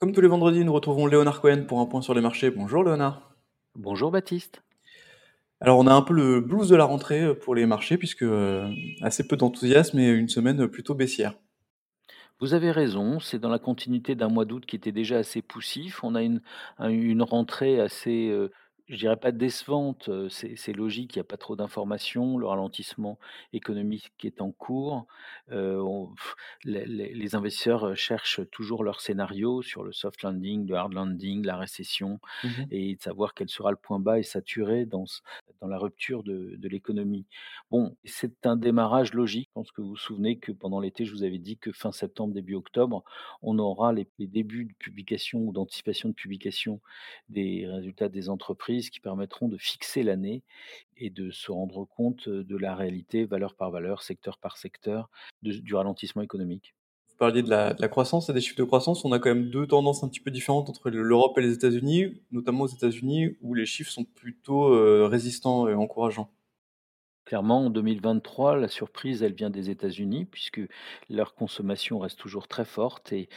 Comme 0.00 0.12
tous 0.12 0.20
les 0.22 0.28
vendredis, 0.28 0.64
nous 0.64 0.72
retrouvons 0.72 1.06
Léonard 1.06 1.40
Cohen 1.40 1.64
pour 1.68 1.80
un 1.80 1.86
point 1.86 2.00
sur 2.00 2.14
les 2.14 2.20
marchés. 2.22 2.50
Bonjour 2.50 2.82
Léonard. 2.82 3.34
Bonjour 3.76 4.10
Baptiste. 4.10 4.62
Alors 5.60 5.78
on 5.78 5.86
a 5.86 5.92
un 5.92 6.00
peu 6.02 6.14
le 6.14 6.40
blues 6.40 6.68
de 6.70 6.76
la 6.76 6.84
rentrée 6.84 7.34
pour 7.34 7.54
les 7.54 7.66
marchés 7.66 7.98
puisque 7.98 8.22
euh, 8.22 8.66
assez 9.02 9.28
peu 9.28 9.36
d'enthousiasme 9.36 9.98
et 9.98 10.08
une 10.08 10.28
semaine 10.28 10.66
plutôt 10.68 10.94
baissière. 10.94 11.34
Vous 12.40 12.54
avez 12.54 12.70
raison, 12.70 13.20
c'est 13.20 13.38
dans 13.38 13.50
la 13.50 13.58
continuité 13.58 14.14
d'un 14.14 14.30
mois 14.30 14.46
d'août 14.46 14.64
qui 14.64 14.74
était 14.74 14.92
déjà 14.92 15.18
assez 15.18 15.42
poussif. 15.42 16.02
On 16.02 16.14
a 16.14 16.22
une, 16.22 16.40
un- 16.78 16.88
une 16.88 17.22
rentrée 17.22 17.78
assez, 17.78 18.30
euh, 18.30 18.50
je 18.90 18.96
dirais 18.96 19.16
pas 19.16 19.32
décevante, 19.32 20.08
euh, 20.08 20.28
c'est 20.28 20.56
c'est 20.56 20.72
logique, 20.72 21.14
il 21.14 21.18
n'y 21.18 21.22
a 21.22 21.24
pas 21.24 21.36
trop 21.36 21.56
d'informations, 21.56 22.36
le 22.36 22.46
ralentissement 22.46 23.18
économique 23.52 24.12
est 24.24 24.40
en 24.42 24.50
cours. 24.52 25.06
Euh, 25.52 25.78
on- 25.80 26.08
pff, 26.14 26.34
les, 26.64 26.84
les- 26.86 27.14
les 27.14 27.34
investisseurs 27.36 27.84
euh, 27.86 27.94
cherchent 27.94 28.40
toujours 28.50 28.82
leur 28.84 29.00
scénario 29.00 29.62
sur 29.62 29.84
le 29.84 29.92
soft 29.92 30.22
landing, 30.22 30.66
le 30.68 30.74
hard 30.76 30.92
landing, 30.92 31.44
la 31.46 31.56
récession, 31.56 32.20
Mhm. 32.44 32.66
et 32.70 32.96
de 32.96 33.00
savoir 33.02 33.34
quel 33.34 33.48
sera 33.48 33.70
le 33.70 33.76
point 33.76 34.00
bas 34.00 34.18
et 34.18 34.22
saturé 34.24 34.86
dans, 34.86 35.06
ce- 35.06 35.20
dans 35.60 35.68
la 35.68 35.78
rupture 35.78 36.22
de, 36.24 36.56
de 36.56 36.68
l'économie. 36.68 37.26
Bon, 37.70 37.96
c'est 38.04 38.44
un 38.46 38.56
démarrage 38.56 39.14
logique. 39.14 39.48
Je 39.50 39.52
pense 39.54 39.72
que 39.72 39.82
vous 39.82 39.90
vous 39.90 39.96
souvenez 39.96 40.38
que 40.38 40.52
pendant 40.52 40.80
l'été, 40.80 41.04
je 41.04 41.12
vous 41.12 41.22
avais 41.22 41.38
dit 41.38 41.58
que 41.58 41.70
fin 41.72 41.92
septembre, 41.92 42.34
début 42.34 42.54
octobre, 42.54 43.04
on 43.42 43.58
aura 43.58 43.92
les, 43.92 44.08
les 44.18 44.26
débuts 44.26 44.64
de 44.64 44.74
publication 44.74 45.40
ou 45.40 45.52
d'anticipation 45.52 46.08
de 46.08 46.14
publication 46.14 46.80
des 47.28 47.66
résultats 47.68 48.08
des 48.08 48.28
entreprises 48.28 48.79
qui 48.88 49.00
permettront 49.00 49.48
de 49.48 49.58
fixer 49.58 50.02
l'année 50.02 50.42
et 50.96 51.10
de 51.10 51.30
se 51.30 51.52
rendre 51.52 51.84
compte 51.84 52.28
de 52.28 52.56
la 52.56 52.74
réalité, 52.74 53.26
valeur 53.26 53.54
par 53.54 53.70
valeur, 53.70 54.02
secteur 54.02 54.38
par 54.38 54.56
secteur, 54.56 55.10
du 55.42 55.74
ralentissement 55.74 56.22
économique? 56.22 56.74
Vous 57.10 57.16
parliez 57.18 57.42
de 57.42 57.50
la, 57.50 57.74
croissance 57.88 58.30
et 58.30 58.32
des 58.32 58.40
chiffres 58.40 58.56
de 58.56 58.64
croissance. 58.64 59.04
On 59.04 59.12
a 59.12 59.18
quand 59.18 59.28
même 59.28 59.50
deux 59.50 59.66
tendances 59.66 60.02
un 60.02 60.08
petit 60.08 60.20
peu 60.20 60.30
différentes 60.30 60.70
entre 60.70 60.88
l'Europe 60.88 61.36
et 61.36 61.42
les 61.42 61.52
États-Unis, 61.52 62.22
notamment 62.30 62.64
aux 62.64 62.68
États-Unis 62.68 63.36
où 63.42 63.52
les 63.52 63.66
chiffres 63.66 63.90
sont 63.90 64.04
plutôt 64.04 64.70
résistants 65.06 65.68
et 65.68 65.74
encourageants. 65.74 66.30
Clairement, 67.30 67.66
en 67.66 67.70
2023, 67.70 68.56
la 68.56 68.66
surprise, 68.66 69.22
elle 69.22 69.34
vient 69.34 69.50
des 69.50 69.70
États-Unis, 69.70 70.24
puisque 70.24 70.62
leur 71.08 71.36
consommation 71.36 72.00
reste 72.00 72.18
toujours 72.18 72.48
très 72.48 72.64
forte 72.64 73.12
et, 73.12 73.28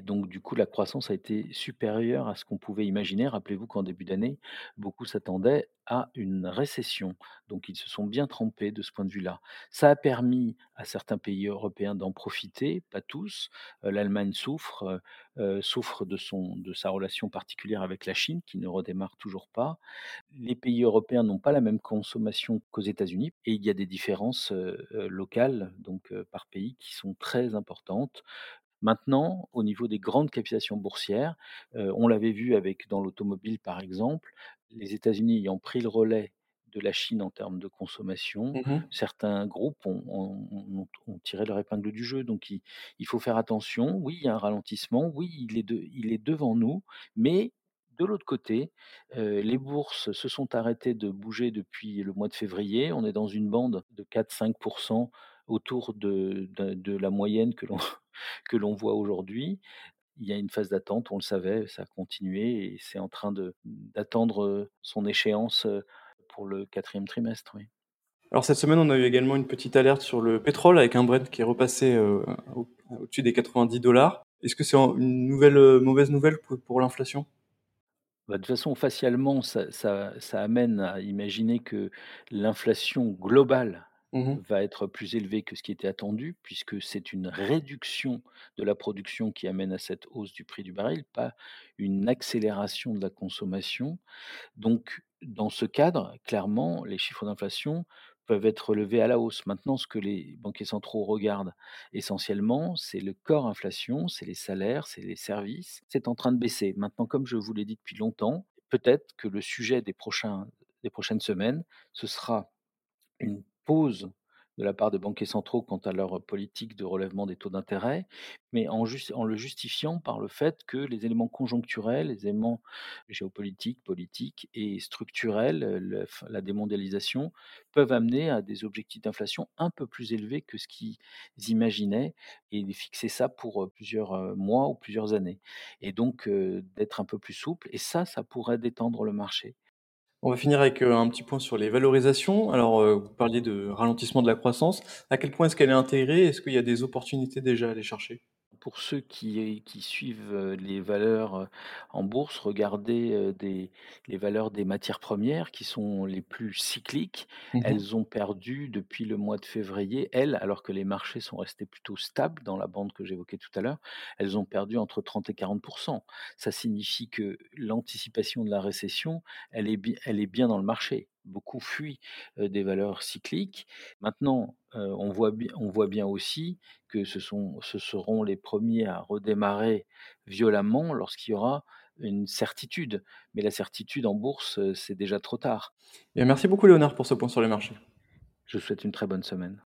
donc 0.00 0.30
du 0.30 0.40
coup, 0.40 0.54
la 0.54 0.64
croissance 0.64 1.10
a 1.10 1.14
été 1.14 1.52
supérieure 1.52 2.26
à 2.26 2.36
ce 2.36 2.46
qu'on 2.46 2.56
pouvait 2.56 2.86
imaginer. 2.86 3.28
Rappelez-vous 3.28 3.66
qu'en 3.66 3.82
début 3.82 4.06
d'année, 4.06 4.38
beaucoup 4.78 5.04
s'attendaient 5.04 5.68
à 5.84 6.08
une 6.14 6.46
récession. 6.46 7.16
Donc 7.48 7.68
ils 7.68 7.76
se 7.76 7.86
sont 7.86 8.06
bien 8.06 8.26
trompés 8.26 8.70
de 8.72 8.80
ce 8.80 8.90
point 8.92 9.04
de 9.04 9.10
vue-là. 9.12 9.40
Ça 9.70 9.90
a 9.90 9.96
permis 9.96 10.56
à 10.74 10.86
certains 10.86 11.18
pays 11.18 11.46
européens 11.46 11.94
d'en 11.94 12.12
profiter, 12.12 12.82
pas 12.90 13.02
tous. 13.02 13.50
Euh, 13.84 13.90
L'Allemagne 13.90 14.32
souffre, 14.32 15.02
euh, 15.38 15.58
euh, 15.58 15.62
souffre 15.62 16.04
de, 16.04 16.16
son, 16.16 16.56
de 16.56 16.72
sa 16.74 16.90
relation 16.90 17.28
particulière 17.28 17.82
avec 17.82 18.06
la 18.06 18.14
Chine, 18.14 18.40
qui 18.46 18.58
ne 18.58 18.66
redémarre 18.68 19.16
toujours 19.16 19.48
pas. 19.48 19.78
Les 20.38 20.54
pays 20.56 20.82
européens 20.84 21.22
n'ont 21.24 21.38
pas 21.38 21.52
la 21.52 21.60
même 21.60 21.80
consommation 21.80 22.62
qu'aux 22.72 22.82
États-Unis 22.82 23.32
et 23.46 23.52
il 23.54 23.64
y 23.64 23.70
a 23.70 23.74
des 23.74 23.86
différences, 23.86 24.52
heu 24.52 24.86
heu, 24.92 25.08
locales, 25.08 25.74
donc 25.78 26.12
par 26.32 26.46
pays 26.46 26.76
qui 26.80 26.94
sont 26.94 27.14
très 27.14 27.54
importantes. 27.54 28.24
Maintenant, 28.82 29.48
au 29.52 29.62
niveau 29.64 29.88
des 29.88 29.98
grandes 29.98 30.30
capitalisations 30.30 30.76
boursières, 30.76 31.36
on 31.74 32.08
l'avait 32.08 32.32
vu 32.32 32.54
avec 32.56 32.88
dans 32.88 33.00
l'automobile, 33.02 33.58
par 33.58 33.80
exemple, 33.80 34.32
les 34.70 34.94
États-Unis 34.94 35.38
ayant 35.38 35.58
pris 35.58 35.80
le 35.80 35.88
relais 35.88 36.32
de 36.74 36.80
la 36.80 36.92
Chine 36.92 37.22
en 37.22 37.30
termes 37.30 37.58
de 37.58 37.68
consommation, 37.68 38.60
Mhm. 38.60 38.88
certains 38.90 39.46
groupes 39.46 39.86
ont 39.86 40.02
ont 40.08 40.48
ont 40.52 40.88
ont 41.06 41.18
tiré 41.20 41.44
leur 41.46 41.58
épingle 41.58 41.92
du 41.92 42.04
jeu. 42.04 42.24
Donc 42.24 42.50
il 42.50 42.60
il 42.98 43.06
faut 43.06 43.18
faire 43.20 43.36
attention. 43.36 43.96
Oui, 43.96 44.16
il 44.20 44.24
y 44.24 44.28
a 44.28 44.34
un 44.34 44.38
ralentissement. 44.38 45.10
Oui, 45.14 45.30
il 45.48 45.58
est 45.58 45.62
de 45.62 45.76
il 45.92 46.12
est 46.12 46.18
devant 46.22 46.54
nous, 46.56 46.82
mais 47.16 47.52
de 47.98 48.04
l'autre 48.04 48.26
côté, 48.26 48.72
heu, 49.16 49.40
les 49.40 49.58
bourses 49.58 50.10
se 50.12 50.28
sont 50.28 50.54
arrêtées 50.54 50.94
de 50.94 51.10
bouger 51.10 51.50
depuis 51.52 52.02
le 52.02 52.12
mois 52.12 52.28
de 52.28 52.34
février. 52.34 52.92
On 52.92 53.04
est 53.04 53.12
dans 53.12 53.28
une 53.28 53.48
bande 53.50 53.84
de 53.92 54.02
4-5 54.04 54.56
autour 55.46 55.94
de 55.94 56.48
de 56.56 56.74
de 56.74 56.96
la 56.96 57.10
moyenne 57.10 57.54
que 57.54 57.66
l'on 57.66 57.76
que 58.48 58.56
l'on 58.56 58.74
voit 58.74 58.94
aujourd'hui. 58.94 59.60
Il 60.20 60.28
y 60.28 60.32
a 60.32 60.36
une 60.38 60.50
phase 60.50 60.68
d'attente, 60.70 61.10
on 61.12 61.16
le 61.18 61.22
savait, 61.22 61.66
ça 61.68 61.82
a 61.82 61.86
continué 61.86 62.74
et 62.74 62.78
c'est 62.80 62.98
en 63.00 63.08
train 63.08 63.32
de 63.32 63.54
d'attendre, 63.64 64.44
heu, 64.44 64.72
son 64.82 65.06
échéance, 65.06 65.66
heu, 65.66 65.84
pour 66.34 66.46
le 66.46 66.66
quatrième 66.66 67.06
trimestre, 67.06 67.52
oui. 67.56 67.68
Alors 68.30 68.44
cette 68.44 68.56
semaine, 68.58 68.78
on 68.78 68.90
a 68.90 68.96
eu 68.98 69.04
également 69.04 69.34
une 69.36 69.46
petite 69.46 69.76
alerte 69.76 70.02
sur 70.02 70.20
le 70.20 70.42
pétrole 70.42 70.78
avec 70.78 70.94
un 70.96 71.04
Brent 71.04 71.30
qui 71.30 71.40
est 71.40 71.44
repassé 71.44 71.94
euh, 71.94 72.22
au- 72.54 72.68
au-dessus 72.90 73.22
des 73.22 73.32
90 73.32 73.80
dollars. 73.80 74.22
Est-ce 74.42 74.56
que 74.56 74.64
c'est 74.64 74.76
une 74.76 75.26
nouvelle 75.28 75.56
euh, 75.56 75.80
mauvaise 75.80 76.10
nouvelle 76.10 76.38
pour, 76.38 76.60
pour 76.60 76.80
l'inflation? 76.80 77.26
Bah, 78.28 78.36
de 78.36 78.42
toute 78.42 78.56
façon, 78.56 78.74
facialement, 78.74 79.42
ça 79.42 79.70
ça 79.70 80.14
ça 80.18 80.42
amène 80.42 80.80
à 80.80 81.00
imaginer 81.00 81.58
que 81.58 81.90
l'inflation 82.30 83.10
globale 83.10 83.86
Mhm. 84.14 84.44
va 84.48 84.62
être 84.62 84.86
plus 84.86 85.14
élevée 85.16 85.42
que 85.42 85.56
ce 85.56 85.62
qui 85.62 85.72
était 85.72 85.88
attendu, 85.88 86.36
puisque 86.42 86.82
c'est 86.82 87.12
une 87.12 87.26
réduction 87.28 88.22
de 88.58 88.64
la 88.64 88.74
production 88.74 89.32
qui 89.32 89.48
amène 89.48 89.72
à 89.72 89.78
cette 89.78 90.06
hausse 90.10 90.32
du 90.32 90.44
prix 90.44 90.62
du 90.62 90.72
baril, 90.72 91.04
pas 91.04 91.34
une 91.78 92.08
accélération 92.08 92.94
de 92.94 93.00
la 93.00 93.10
consommation. 93.10 93.98
Donc, 94.56 95.02
dans 95.22 95.50
ce 95.50 95.66
cadre, 95.66 96.16
clairement, 96.24 96.84
les 96.84 96.98
chiffres 96.98 97.24
d'inflation 97.26 97.84
peuvent 98.26 98.46
être 98.46 98.70
relevés 98.70 99.02
à 99.02 99.06
la 99.08 99.18
hausse. 99.18 99.44
Maintenant, 99.46 99.76
ce 99.76 99.86
que 99.86 99.98
les 99.98 100.36
banquiers 100.38 100.64
centraux 100.66 101.04
regardent 101.04 101.52
essentiellement, 101.92 102.76
c'est 102.76 103.00
le 103.00 103.14
corps 103.14 103.46
inflation, 103.46 104.08
c'est 104.08 104.24
les 104.26 104.34
salaires, 104.34 104.86
c'est 104.86 105.02
les 105.02 105.16
services. 105.16 105.82
C'est 105.88 106.08
en 106.08 106.14
train 106.14 106.32
de 106.32 106.38
baisser. 106.38 106.74
Maintenant, 106.76 107.06
comme 107.06 107.26
je 107.26 107.36
vous 107.36 107.52
l'ai 107.52 107.64
dit 107.66 107.76
depuis 107.76 107.96
longtemps, 107.96 108.46
peut-être 108.70 109.14
que 109.16 109.28
le 109.28 109.40
sujet 109.42 109.82
des 109.82 109.92
prochains, 109.92 110.48
des 110.82 110.90
prochaines 110.90 111.20
semaines, 111.20 111.64
ce 111.92 112.06
sera 112.06 112.50
une 113.20 113.42
de 114.58 114.62
la 114.62 114.72
part 114.72 114.90
des 114.92 114.98
banquiers 114.98 115.26
centraux 115.26 115.62
quant 115.62 115.78
à 115.78 115.92
leur 115.92 116.22
politique 116.22 116.76
de 116.76 116.84
relèvement 116.84 117.26
des 117.26 117.34
taux 117.36 117.50
d'intérêt, 117.50 118.06
mais 118.52 118.68
en, 118.68 118.84
le 118.84 119.36
justifiant 119.36 119.98
par 119.98 120.20
le 120.20 120.28
fait 120.28 120.62
que 120.66 120.76
les 120.76 121.06
éléments 121.06 121.26
conjoncturels, 121.26 122.06
les 122.08 122.26
éléments 122.28 122.62
géopolitiques, 123.08 123.82
politiques 123.82 124.48
et 124.54 124.78
structurels, 124.78 125.64
euh, 125.64 126.06
la 126.28 126.40
démondialisation, 126.40 127.32
peuvent 127.72 127.92
amener 127.92 128.30
à 128.30 128.42
des 128.42 128.64
objectifs 128.64 129.02
d'inflation 129.02 129.48
un 129.58 129.70
peu 129.70 129.86
plus 129.86 130.12
élevés 130.12 130.42
que 130.42 130.56
ce 130.58 130.68
qu'ils 130.68 130.98
imaginaient 131.48 132.14
et 132.52 132.64
fixer 132.72 133.08
ça 133.08 133.28
pour 133.28 133.64
euh, 133.64 133.70
plusieurs 133.74 134.12
euh, 134.12 134.34
mois 134.36 134.68
ou 134.68 134.74
plusieurs 134.74 135.14
années. 135.14 135.40
Et 135.80 135.92
donc 135.92 136.28
d'être 136.28 137.00
un 137.00 137.04
peu 137.04 137.18
plus 137.18 137.34
souple, 137.34 137.68
et 137.72 137.78
ça, 137.78 138.04
ça 138.04 138.22
pourrait 138.22 138.58
détendre 138.58 139.04
le 139.04 139.12
marché. 139.12 139.56
On 140.26 140.30
va 140.30 140.36
finir 140.38 140.60
avec 140.60 140.80
euh, 140.80 140.96
un 140.96 141.06
petit 141.10 141.22
point 141.22 141.38
sur 141.38 141.58
les 141.58 141.68
valorisations. 141.68 142.50
Alors, 142.50 142.80
euh, 142.80 142.94
vous 142.94 143.10
parliez 143.10 143.42
de 143.42 143.68
ralentissement 143.68 144.22
de 144.22 144.26
la 144.26 144.34
croissance. 144.34 144.80
À 145.10 145.18
quel 145.18 145.30
point 145.30 145.46
est-ce 145.46 145.54
qu'elle 145.54 145.68
est 145.68 145.72
intégrée? 145.72 146.24
Est-ce 146.24 146.40
qu'il 146.40 146.54
y 146.54 146.58
a 146.58 146.62
des 146.62 146.82
opportunités 146.82 147.42
déjà 147.42 147.68
à 147.68 147.72
aller 147.72 147.82
chercher? 147.82 148.22
Pour 148.64 148.78
ceux 148.78 149.00
qui 149.00 149.62
qui 149.66 149.82
suivent, 149.82 150.32
heu, 150.32 150.54
les 150.54 150.80
valeurs, 150.80 151.36
heu, 151.42 151.48
en 151.90 152.02
bourse, 152.02 152.38
regardez, 152.38 153.12
des 153.34 153.70
les 154.08 154.16
valeurs 154.16 154.50
des 154.50 154.64
matières 154.64 155.00
premières 155.00 155.50
qui 155.50 155.64
sont 155.64 156.06
les 156.06 156.22
plus 156.22 156.54
cycliques. 156.54 157.28
Mhm. 157.52 157.76
Elles 157.76 157.94
ont 157.94 158.04
perdu 158.04 158.70
depuis 158.70 159.04
le 159.04 159.18
mois 159.18 159.36
de 159.36 159.44
février, 159.44 160.08
elles, 160.12 160.36
alors 160.36 160.62
que 160.62 160.72
les 160.72 160.84
marchés 160.84 161.20
sont 161.20 161.36
restés 161.36 161.66
plutôt 161.66 161.96
stables 161.98 162.42
dans 162.42 162.56
la 162.56 162.66
bande 162.66 162.92
que 162.94 163.04
j'évoquais 163.04 163.36
tout 163.36 163.50
à 163.54 163.60
l'heure, 163.60 163.78
elles 164.18 164.38
ont 164.38 164.46
perdu 164.46 164.78
entre 164.78 165.02
30 165.02 165.28
et 165.28 165.34
40 165.34 165.62
Ça 166.38 166.50
signifie 166.50 167.10
que 167.10 167.36
l'anticipation 167.56 168.44
de 168.44 168.50
la 168.50 168.62
récession, 168.62 169.22
elle 169.50 169.68
est 169.68 169.76
bi 169.76 169.96
elle 170.06 170.20
est 170.20 170.26
bien 170.26 170.48
dans 170.48 170.58
le 170.58 170.64
marché. 170.64 171.08
Beaucoup 171.24 171.60
fuient, 171.60 172.00
des 172.36 172.62
valeurs 172.62 173.02
cycliques. 173.02 173.66
Maintenant, 174.00 174.56
on 174.72 175.10
voit 175.10 175.30
bien 175.30 175.48
on 175.56 175.68
voit 175.68 175.86
bien 175.86 176.06
aussi 176.06 176.58
que 176.88 177.04
ce 177.04 177.20
sont 177.20 177.58
ce 177.62 177.78
seront 177.78 178.22
les 178.22 178.36
premiers 178.36 178.86
à 178.86 179.00
redémarrer 179.00 179.86
violemment 180.26 180.92
lorsqu'il 180.92 181.32
y 181.32 181.34
aura 181.34 181.64
une 181.98 182.26
certitude. 182.26 183.02
Mais 183.34 183.42
la 183.42 183.50
certitude 183.50 184.06
en 184.06 184.14
bourse, 184.14 184.60
c'est 184.74 184.94
déjà 184.94 185.20
trop 185.20 185.38
tard. 185.38 185.74
Et 186.16 186.24
merci 186.24 186.48
beaucoup, 186.48 186.66
Léonard, 186.66 186.94
pour 186.94 187.06
ce 187.06 187.14
point 187.14 187.28
sur 187.28 187.40
les 187.40 187.48
marchés. 187.48 187.74
Je 188.46 188.58
vous 188.58 188.64
souhaite 188.64 188.84
une 188.84 188.92
très 188.92 189.06
bonne 189.06 189.22
semaine. 189.22 189.62